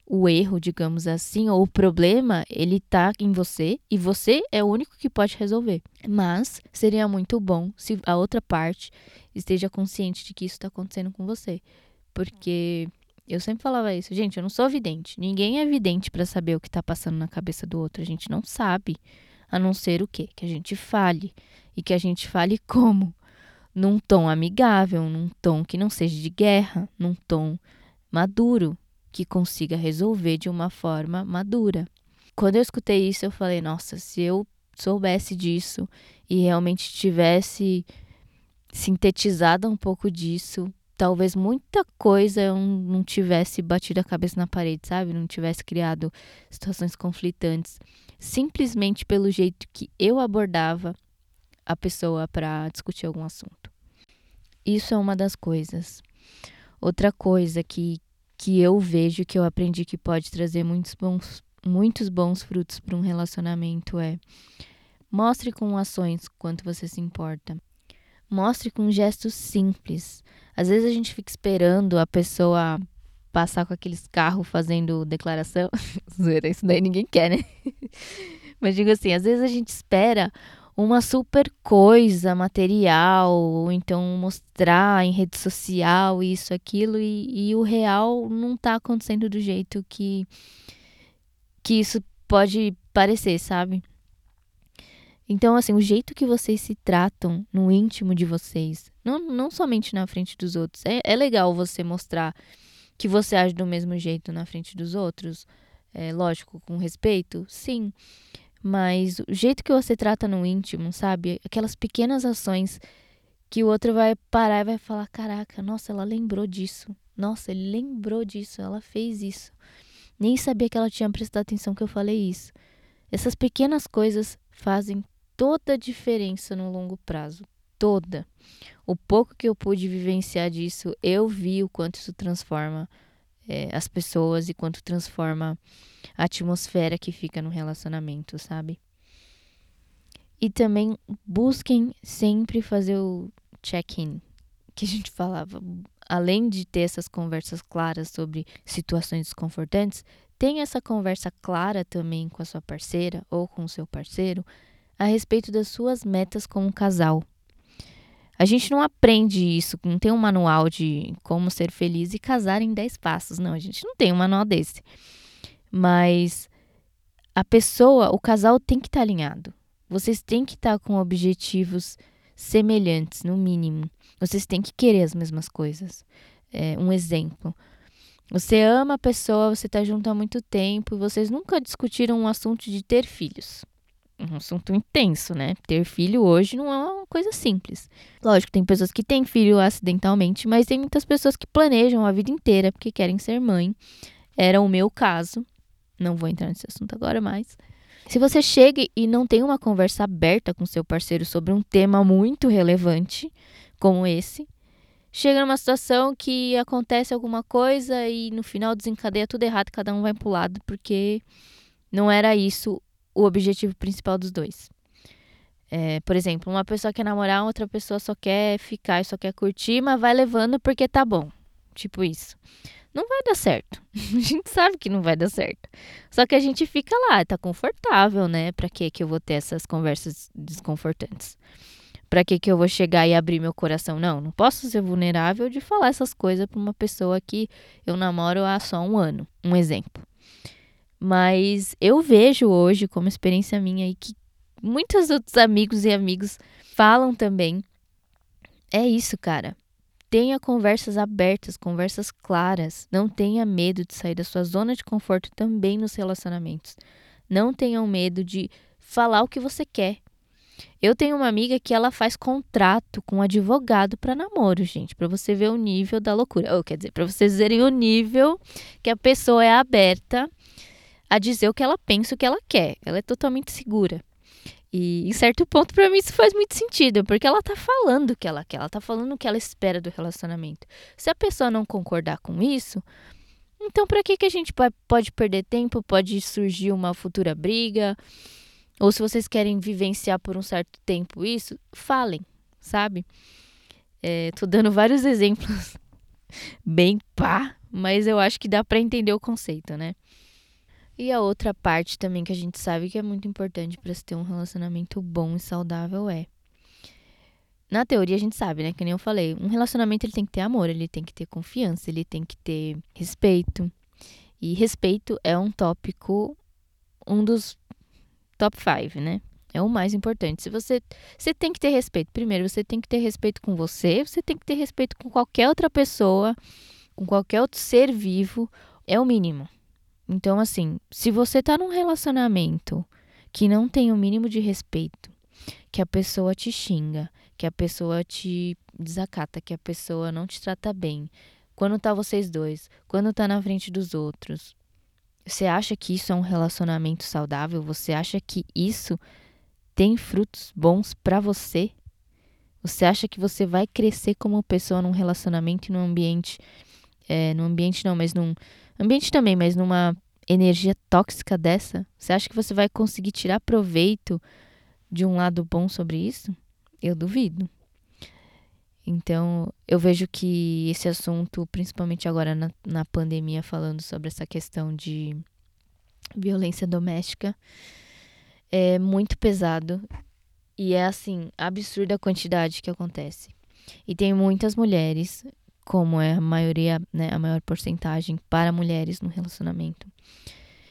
[0.09, 4.67] o erro, digamos assim, ou o problema, ele tá em você e você é o
[4.67, 5.83] único que pode resolver.
[6.07, 8.89] Mas seria muito bom se a outra parte
[9.35, 11.61] esteja consciente de que isso está acontecendo com você.
[12.11, 12.87] Porque
[13.27, 15.19] eu sempre falava isso, gente, eu não sou vidente.
[15.19, 18.01] Ninguém é vidente para saber o que está passando na cabeça do outro.
[18.01, 18.95] A gente não sabe,
[19.51, 20.29] a não ser o quê?
[20.35, 21.33] Que a gente fale.
[21.75, 23.13] E que a gente fale como?
[23.73, 27.57] Num tom amigável, num tom que não seja de guerra, num tom
[28.11, 28.77] maduro,
[29.11, 31.87] que consiga resolver de uma forma madura.
[32.35, 35.87] Quando eu escutei isso, eu falei: nossa, se eu soubesse disso
[36.29, 37.85] e realmente tivesse
[38.71, 44.85] sintetizado um pouco disso, talvez muita coisa eu não tivesse batido a cabeça na parede,
[44.85, 45.13] sabe?
[45.13, 46.11] Não tivesse criado
[46.51, 47.79] situações conflitantes,
[48.19, 50.93] simplesmente pelo jeito que eu abordava
[51.65, 53.71] a pessoa para discutir algum assunto.
[54.65, 56.03] Isso é uma das coisas.
[56.81, 58.01] Outra coisa que,
[58.37, 62.97] que eu vejo, que eu aprendi que pode trazer muitos bons, muitos bons frutos para
[62.97, 64.19] um relacionamento é
[65.09, 67.57] mostre com ações quanto você se importa.
[68.29, 70.23] Mostre com gestos simples.
[70.55, 72.79] Às vezes a gente fica esperando a pessoa
[73.31, 75.69] passar com aqueles carros fazendo declaração.
[76.43, 77.45] Isso daí ninguém quer, né?
[78.59, 80.31] Mas digo assim, às vezes a gente espera
[80.75, 87.61] uma super coisa material, ou então mostrar em rede social isso, aquilo, e, e o
[87.61, 90.25] real não tá acontecendo do jeito que,
[91.61, 93.83] que isso pode parecer, sabe?
[95.31, 99.93] Então, assim, o jeito que vocês se tratam no íntimo de vocês, não, não somente
[99.93, 102.35] na frente dos outros, é, é legal você mostrar
[102.97, 105.45] que você age do mesmo jeito na frente dos outros,
[105.93, 107.93] é lógico, com respeito, sim.
[108.61, 111.39] Mas o jeito que você trata no íntimo, sabe?
[111.45, 112.79] Aquelas pequenas ações
[113.49, 116.93] que o outro vai parar e vai falar: caraca, nossa, ela lembrou disso.
[117.15, 119.51] Nossa, ele lembrou disso, ela fez isso.
[120.19, 122.51] Nem sabia que ela tinha prestado atenção que eu falei isso.
[123.11, 125.03] Essas pequenas coisas fazem
[125.39, 127.45] toda a diferença no longo prazo.
[127.77, 128.27] Toda.
[128.85, 132.89] O pouco que eu pude vivenciar disso, eu vi o quanto isso transforma
[133.47, 135.57] é, as pessoas e quanto transforma
[136.17, 138.77] a atmosfera que fica no relacionamento, sabe?
[140.41, 144.21] E também busquem sempre fazer o check-in
[144.75, 145.63] que a gente falava.
[146.05, 150.03] Além de ter essas conversas claras sobre situações desconfortantes,
[150.37, 154.45] tenha essa conversa clara também com a sua parceira ou com o seu parceiro
[154.99, 157.23] a respeito das suas metas como casal.
[158.37, 162.61] A gente não aprende isso, não tem um manual de como ser feliz e casar
[162.61, 163.39] em 10 passos.
[163.39, 164.81] Não, a gente não tem um manual desse.
[165.71, 166.49] Mas
[167.33, 169.53] a pessoa, o casal tem que estar tá alinhado.
[169.89, 171.97] Vocês têm que estar tá com objetivos
[172.35, 173.89] semelhantes, no mínimo.
[174.19, 176.05] Vocês têm que querer as mesmas coisas.
[176.51, 177.55] É, um exemplo.
[178.31, 182.27] Você ama a pessoa, você está junto há muito tempo e vocês nunca discutiram um
[182.27, 183.65] assunto de ter filhos.
[184.19, 185.55] Um assunto intenso, né?
[185.65, 187.89] Ter filho hoje não é uma coisa simples.
[188.21, 192.29] Lógico, tem pessoas que têm filho acidentalmente, mas tem muitas pessoas que planejam a vida
[192.29, 193.73] inteira porque querem ser mãe.
[194.35, 195.45] Era o meu caso.
[195.97, 197.57] Não vou entrar nesse assunto agora, mas.
[198.07, 202.03] Se você chega e não tem uma conversa aberta com seu parceiro sobre um tema
[202.03, 203.31] muito relevante,
[203.79, 204.47] como esse,
[205.11, 210.01] chega numa situação que acontece alguma coisa e no final desencadeia tudo errado, cada um
[210.01, 211.21] vai pro lado, porque
[211.91, 212.81] não era isso
[213.13, 214.69] o objetivo principal dos dois.
[215.71, 219.33] É, por exemplo, uma pessoa quer namorar, outra pessoa só quer ficar e só quer
[219.33, 221.29] curtir, mas vai levando porque tá bom.
[221.75, 222.35] Tipo isso
[222.93, 223.81] não vai dar certo.
[223.95, 225.69] A gente sabe que não vai dar certo.
[226.09, 228.51] Só que a gente fica lá, tá confortável, né?
[228.51, 231.37] Pra que que eu vou ter essas conversas desconfortantes?
[232.09, 233.99] Pra que que eu vou chegar e abrir meu coração?
[233.99, 237.47] Não, não posso ser vulnerável de falar essas coisas pra uma pessoa que
[237.85, 239.27] eu namoro há só um ano.
[239.43, 240.03] Um exemplo.
[240.99, 244.13] Mas eu vejo hoje, como experiência minha, e que
[244.61, 246.37] muitos outros amigos e amigos
[246.75, 247.63] falam também.
[248.71, 249.55] É isso, cara.
[250.09, 252.87] Tenha conversas abertas, conversas claras.
[252.91, 256.75] Não tenha medo de sair da sua zona de conforto também nos relacionamentos.
[257.29, 259.97] Não tenham medo de falar o que você quer.
[260.81, 265.07] Eu tenho uma amiga que ela faz contrato com um advogado para namoro, gente, para
[265.07, 266.55] você ver o nível da loucura.
[266.55, 268.39] Ou quer dizer, para vocês verem o nível
[268.81, 270.29] que a pessoa é aberta
[271.09, 272.75] a dizer o que ela pensa, o que ela quer.
[272.85, 274.03] Ela é totalmente segura.
[274.71, 278.15] E em certo ponto, para mim, isso faz muito sentido, porque ela tá falando o
[278.15, 280.67] que ela quer, ela tá falando o que ela espera do relacionamento.
[280.95, 282.83] Se a pessoa não concordar com isso,
[283.59, 284.53] então para que, que a gente
[284.87, 285.81] pode perder tempo?
[285.81, 287.97] Pode surgir uma futura briga,
[288.79, 292.21] Ou se vocês querem vivenciar por um certo tempo isso, falem,
[292.61, 293.05] sabe?
[294.01, 295.75] É, tô dando vários exemplos
[296.65, 299.95] bem pá, mas eu acho que dá para entender o conceito, né?
[301.01, 304.03] E a outra parte também que a gente sabe que é muito importante para se
[304.03, 306.25] ter um relacionamento bom e saudável é
[307.71, 308.73] na teoria a gente sabe, né?
[308.73, 311.25] Que nem eu falei, um relacionamento ele tem que ter amor, ele tem que ter
[311.25, 313.71] confiança, ele tem que ter respeito.
[314.41, 316.35] E respeito é um tópico,
[317.07, 317.57] um dos
[318.37, 319.21] top 5, né?
[319.53, 320.43] É o mais importante.
[320.43, 320.81] Se você,
[321.17, 322.09] você tem que ter respeito.
[322.11, 325.47] Primeiro, você tem que ter respeito com você, você tem que ter respeito com qualquer
[325.47, 326.35] outra pessoa,
[326.93, 328.51] com qualquer outro ser vivo,
[328.85, 329.47] é o mínimo.
[330.09, 332.83] Então, assim, se você tá num relacionamento
[333.31, 335.11] que não tem o mínimo de respeito,
[335.71, 340.41] que a pessoa te xinga, que a pessoa te desacata, que a pessoa não te
[340.41, 341.07] trata bem.
[341.55, 344.55] Quando tá vocês dois, quando tá na frente dos outros.
[345.25, 347.61] Você acha que isso é um relacionamento saudável?
[347.61, 348.99] Você acha que isso
[349.75, 351.69] tem frutos bons para você?
[352.63, 356.39] Você acha que você vai crescer como pessoa num relacionamento e num ambiente,
[357.07, 358.33] é, num ambiente não, mas num
[358.79, 359.95] ambiente também, mas numa
[360.27, 361.85] energia tóxica dessa?
[361.97, 364.21] Você acha que você vai conseguir tirar proveito
[364.91, 366.35] de um lado bom sobre isso?
[366.81, 367.49] Eu duvido.
[368.85, 374.75] Então, eu vejo que esse assunto, principalmente agora na, na pandemia, falando sobre essa questão
[374.75, 375.15] de
[376.15, 377.35] violência doméstica,
[378.51, 379.81] é muito pesado
[380.57, 383.29] e é assim, absurda a quantidade que acontece.
[383.87, 385.23] E tem muitas mulheres,
[385.69, 389.85] como é a maioria, né, a maior porcentagem para mulheres no relacionamento,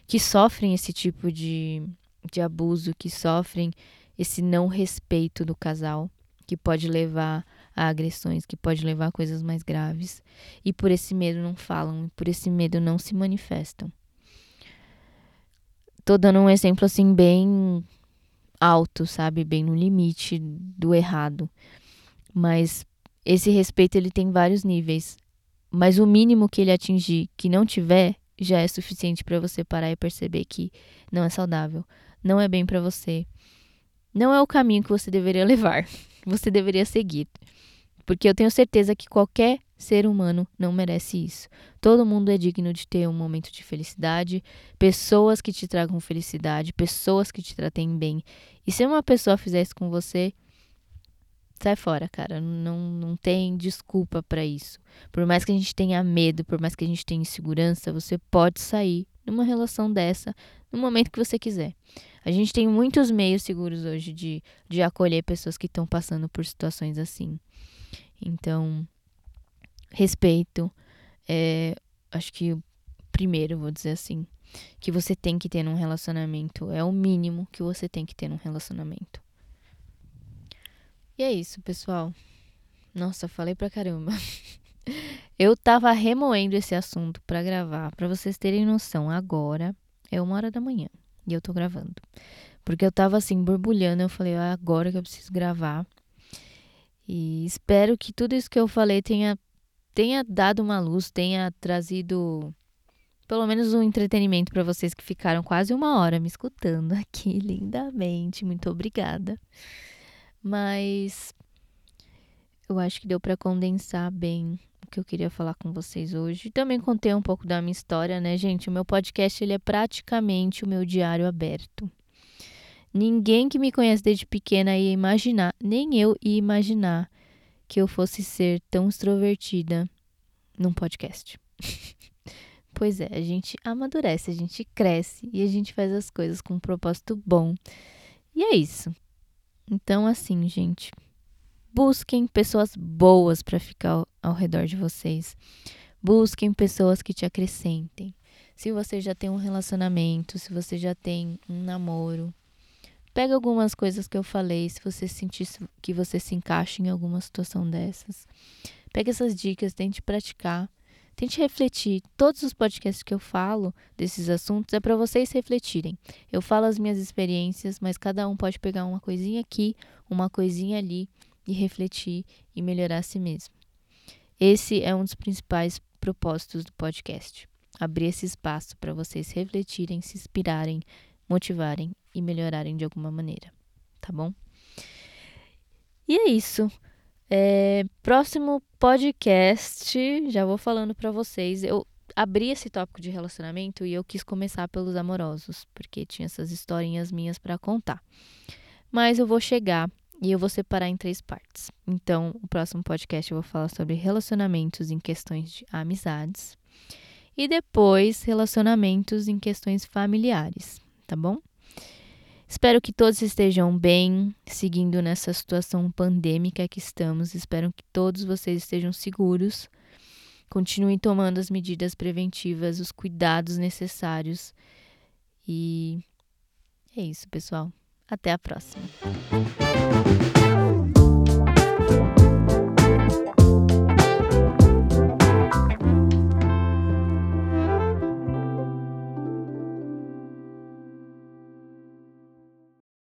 [0.08, 1.84] que sofrem esse tipo de,
[2.32, 3.70] de abuso, que sofrem
[4.18, 6.10] esse não respeito do casal,
[6.48, 7.46] que pode levar
[7.76, 10.20] a agressões, que pode levar a coisas mais graves.
[10.64, 13.92] E por esse medo não falam, por esse medo não se manifestam.
[16.04, 17.84] Tô dando um exemplo assim bem
[18.60, 21.48] alto, sabe, bem no limite do errado.
[22.34, 22.84] Mas
[23.24, 25.16] esse respeito ele tem vários níveis.
[25.70, 29.90] Mas o mínimo que ele atingir, que não tiver, já é suficiente para você parar
[29.90, 30.70] e perceber que
[31.12, 31.84] não é saudável,
[32.22, 33.26] não é bem para você
[34.18, 35.86] não é o caminho que você deveria levar,
[36.26, 37.28] você deveria seguir.
[38.04, 41.48] Porque eu tenho certeza que qualquer ser humano não merece isso.
[41.80, 44.42] Todo mundo é digno de ter um momento de felicidade,
[44.78, 48.24] pessoas que te tragam felicidade, pessoas que te tratem bem.
[48.66, 50.32] E se uma pessoa fizer isso com você,
[51.62, 52.40] sai fora, cara.
[52.40, 54.78] Não, não tem desculpa para isso.
[55.10, 58.18] Por mais que a gente tenha medo, por mais que a gente tenha insegurança, você
[58.30, 60.34] pode sair numa relação dessa
[60.72, 61.74] no momento que você quiser.
[62.24, 66.44] A gente tem muitos meios seguros hoje de, de acolher pessoas que estão passando por
[66.44, 67.38] situações assim.
[68.20, 68.86] Então,
[69.90, 70.70] respeito.
[71.28, 71.74] É,
[72.10, 72.56] acho que
[73.12, 74.26] primeiro, vou dizer assim,
[74.80, 76.70] que você tem que ter num relacionamento.
[76.70, 79.20] É o mínimo que você tem que ter num relacionamento.
[81.18, 82.14] E é isso, pessoal.
[82.94, 84.12] Nossa, falei pra caramba.
[85.36, 89.10] Eu tava remoendo esse assunto para gravar, para vocês terem noção.
[89.10, 89.74] Agora
[90.12, 90.88] é uma hora da manhã
[91.26, 91.94] e eu tô gravando.
[92.64, 94.02] Porque eu tava assim, borbulhando.
[94.02, 95.86] Eu falei, ah, agora que eu preciso gravar.
[97.06, 99.38] E espero que tudo isso que eu falei tenha,
[99.94, 102.54] tenha dado uma luz, tenha trazido
[103.28, 108.44] pelo menos um entretenimento para vocês que ficaram quase uma hora me escutando aqui lindamente.
[108.44, 109.38] Muito obrigada.
[110.42, 111.34] Mas
[112.68, 116.50] eu acho que deu para condensar bem o que eu queria falar com vocês hoje.
[116.50, 118.68] Também contei um pouco da minha história, né, gente?
[118.68, 121.90] O meu podcast ele é praticamente o meu diário aberto.
[122.92, 127.10] Ninguém que me conhece desde pequena ia imaginar, nem eu ia imaginar
[127.66, 129.88] que eu fosse ser tão extrovertida
[130.58, 131.38] num podcast.
[132.72, 136.54] pois é, a gente amadurece, a gente cresce e a gente faz as coisas com
[136.54, 137.54] um propósito bom.
[138.34, 138.94] E é isso.
[139.70, 140.90] Então, assim, gente,
[141.72, 145.36] Busquem pessoas boas para ficar ao, redor de vocês.
[146.02, 148.12] Busquem pessoas que te acrescentem.
[148.56, 152.34] Se você já tem um relacionamento, se você já tem um namoro,
[153.14, 155.46] pega algumas coisas que eu falei, se você sentir
[155.80, 158.26] que você se encaixa em alguma situação dessas.
[158.92, 160.68] Pega essas dicas, tente praticar,
[161.18, 162.00] tente refletir.
[162.16, 165.98] Todos os podcasts que eu falo desses assuntos é para vocês refletirem.
[166.30, 169.74] Eu falo as minhas experiências, mas cada um pode pegar uma coisinha aqui,
[170.08, 171.08] uma coisinha ali
[171.44, 173.52] e refletir e melhorar a si mesmo.
[174.38, 177.48] Esse é um dos principais propósitos do podcast.
[177.80, 180.80] Abrir esse espaço para vocês refletirem, se inspirarem,
[181.28, 183.52] motivarem e melhorarem de alguma maneira,
[184.00, 184.32] tá bom?
[186.06, 186.70] E é isso.
[187.30, 191.62] É, próximo podcast, já vou falando para vocês.
[191.62, 196.50] Eu abri esse tópico de relacionamento e eu quis começar pelos amorosos, porque tinha essas
[196.50, 198.02] historinhas minhas para contar.
[198.90, 199.90] Mas eu vou chegar
[200.22, 201.70] e eu vou separar em três partes.
[201.86, 206.56] Então, o próximo podcast eu vou falar sobre relacionamentos em questões de amizades
[207.36, 211.38] e depois relacionamentos em questões familiares, tá bom?
[212.48, 217.34] Espero que todos estejam bem, seguindo nessa situação pandêmica que estamos.
[217.34, 219.68] Espero que todos vocês estejam seguros.
[220.48, 224.54] Continuem tomando as medidas preventivas, os cuidados necessários.
[225.46, 226.02] E
[226.96, 227.70] é isso, pessoal.
[228.08, 228.82] Até a próxima.